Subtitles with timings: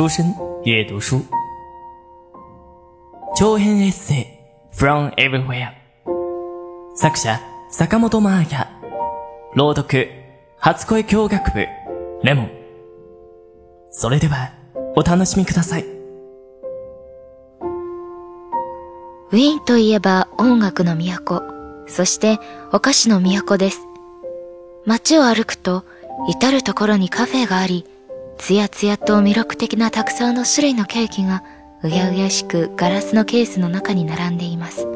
[0.00, 0.34] 书生
[0.64, 1.20] 阅读书，
[3.36, 4.26] 長編エッセイ。
[4.74, 5.72] From Everywhere
[6.96, 7.38] 作者
[7.70, 8.70] 坂本真綾
[9.54, 10.08] 朗読
[10.56, 11.66] 初恋教学部。
[12.22, 12.50] レモン。
[13.90, 14.54] それでは
[14.96, 15.84] お楽しみください。
[15.84, 21.42] ウィーンといえば音楽の都、
[21.86, 22.38] そして
[22.72, 23.82] お菓子の都です。
[24.86, 25.84] 街を歩くと
[26.26, 27.84] 至るところにカフェがあり、
[28.40, 31.44] つやつやと魅力的なたくさんの種類のケーキが
[31.82, 34.86] うやうやしくガラスのケースの中に並んでいます。
[34.86, 34.88] ウ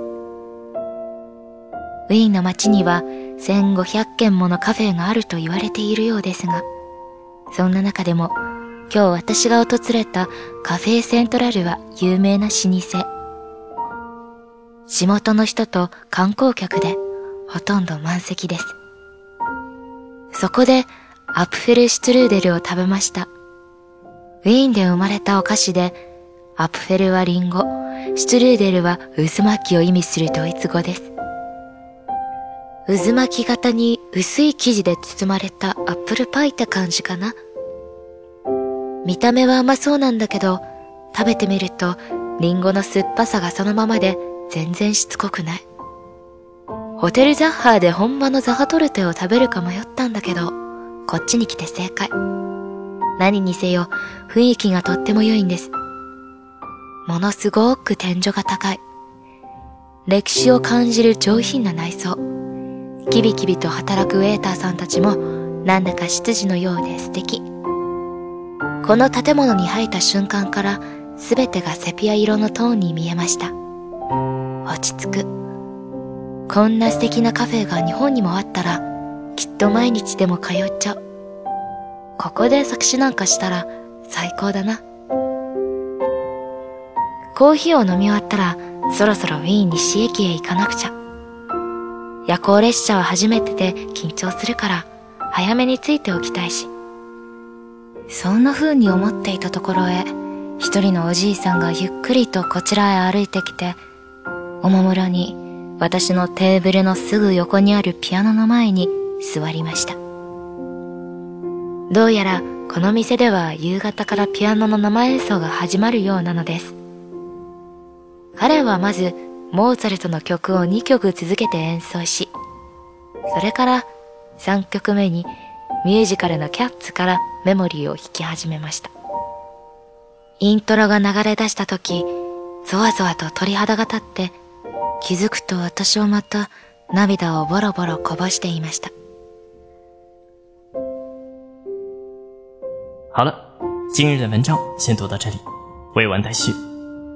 [2.08, 3.02] ィーンの街には
[3.38, 6.62] 1500軒ものカフェがあると言われているようですが、
[7.52, 8.30] そんな中でも
[8.92, 10.26] 今日私が訪れた
[10.62, 13.06] カフェセントラルは有名な老舗。
[14.86, 16.96] 地元の人と観光客で
[17.48, 18.64] ほとんど満席です。
[20.32, 20.84] そこで
[21.26, 23.28] Apfelstrudel を食べました。
[24.44, 25.94] ウィーンで生まれたお菓子で、
[26.56, 27.60] Apfel はリンゴ、
[28.14, 31.02] Strudel は渦巻きを意味するドイツ語です。
[32.86, 37.32] 渦巻き型に薄い生地で包まれたアップルパイって感じかな。
[39.06, 40.60] 見た目は甘そうなんだけど、
[41.16, 41.96] 食べてみると
[42.40, 44.18] リンゴの酸っぱさがそのままで
[44.50, 45.66] 全然しつこくない。
[46.98, 50.52] ホテルザッハーで本場のザハトルテを食べるか迷ったんだけど、
[51.06, 52.10] こっちに来て正解。
[53.18, 53.88] 何にせよ
[54.30, 55.70] 雰囲気がとっても良いんです。
[57.06, 58.80] ものすごく天井が高い。
[60.06, 62.16] 歴史を感じる上品な内装。
[63.10, 65.16] キビキビと働くウェーターさんたちも
[65.64, 67.40] なんだか執事のようで素敵。
[68.86, 70.80] この建物に入った瞬間から
[71.16, 73.52] 全てがセピア色のトーンに見えました。
[74.64, 75.24] 落ち着く。
[76.48, 78.80] こんな素敵なカフェが日本にもあったら
[79.36, 81.13] きっと毎日でも通っちゃう。
[82.18, 83.66] ここで作詞なんかしたら
[84.08, 84.80] 最高だな。
[87.36, 88.56] コーヒーを飲み終わったら
[88.92, 90.92] そろそろウィーン西駅へ行かなくちゃ。
[92.26, 94.86] 夜行列車は初めてで緊張するから
[95.32, 96.68] 早めについておきたいし。
[98.08, 100.04] そんな風に思っていたところへ
[100.58, 103.74] 一人のおじいさんがゆっくりとこちらへ歩いてきて
[104.62, 105.34] おもむろに
[105.80, 108.88] 私のテーブルのすぐ横にあるピアノの前に
[109.34, 110.03] 座りました。
[111.90, 116.74] どうやらこの店では夕方からピアノの生演奏が始まるようなのです。
[118.36, 119.14] 彼はまず
[119.52, 122.28] モーツァルトの曲を2曲続けて演奏し、
[123.36, 123.86] それから
[124.38, 125.24] 3曲目に
[125.84, 128.90] ミュージカルのキャッツからメモリーを弾き始めました。
[130.40, 132.04] イントロが流れ出した時、
[132.66, 134.32] ゾワゾワと鳥肌が立って
[135.00, 136.50] 気づくと私はまた
[136.92, 138.90] 涙をボロボロこぼしていました。
[143.13, 143.33] 好了，
[143.93, 145.37] 今日的文章先读到这里，
[145.95, 146.53] 未完待续，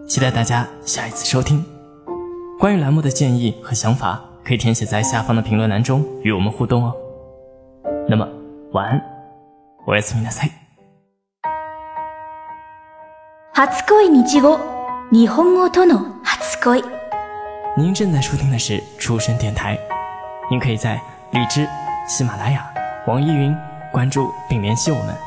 [0.08, 1.64] 期待大家下一次收听。
[2.60, 6.94] 关于栏目的建议和想法，可以填写在下方的评论栏中与我们互动哦。
[8.08, 8.28] 那么
[8.72, 9.02] 晚安，
[9.86, 10.52] おやすみなさい。
[13.54, 14.58] 初恋日語
[15.12, 16.84] 日本語との初恋。
[17.78, 19.78] 您正在收听的是出生电台，
[20.50, 21.00] 您可以在
[21.32, 21.68] 荔枝、
[22.08, 22.66] 喜马拉雅、
[23.08, 23.56] 网易云
[23.92, 25.27] 关注并联系我们。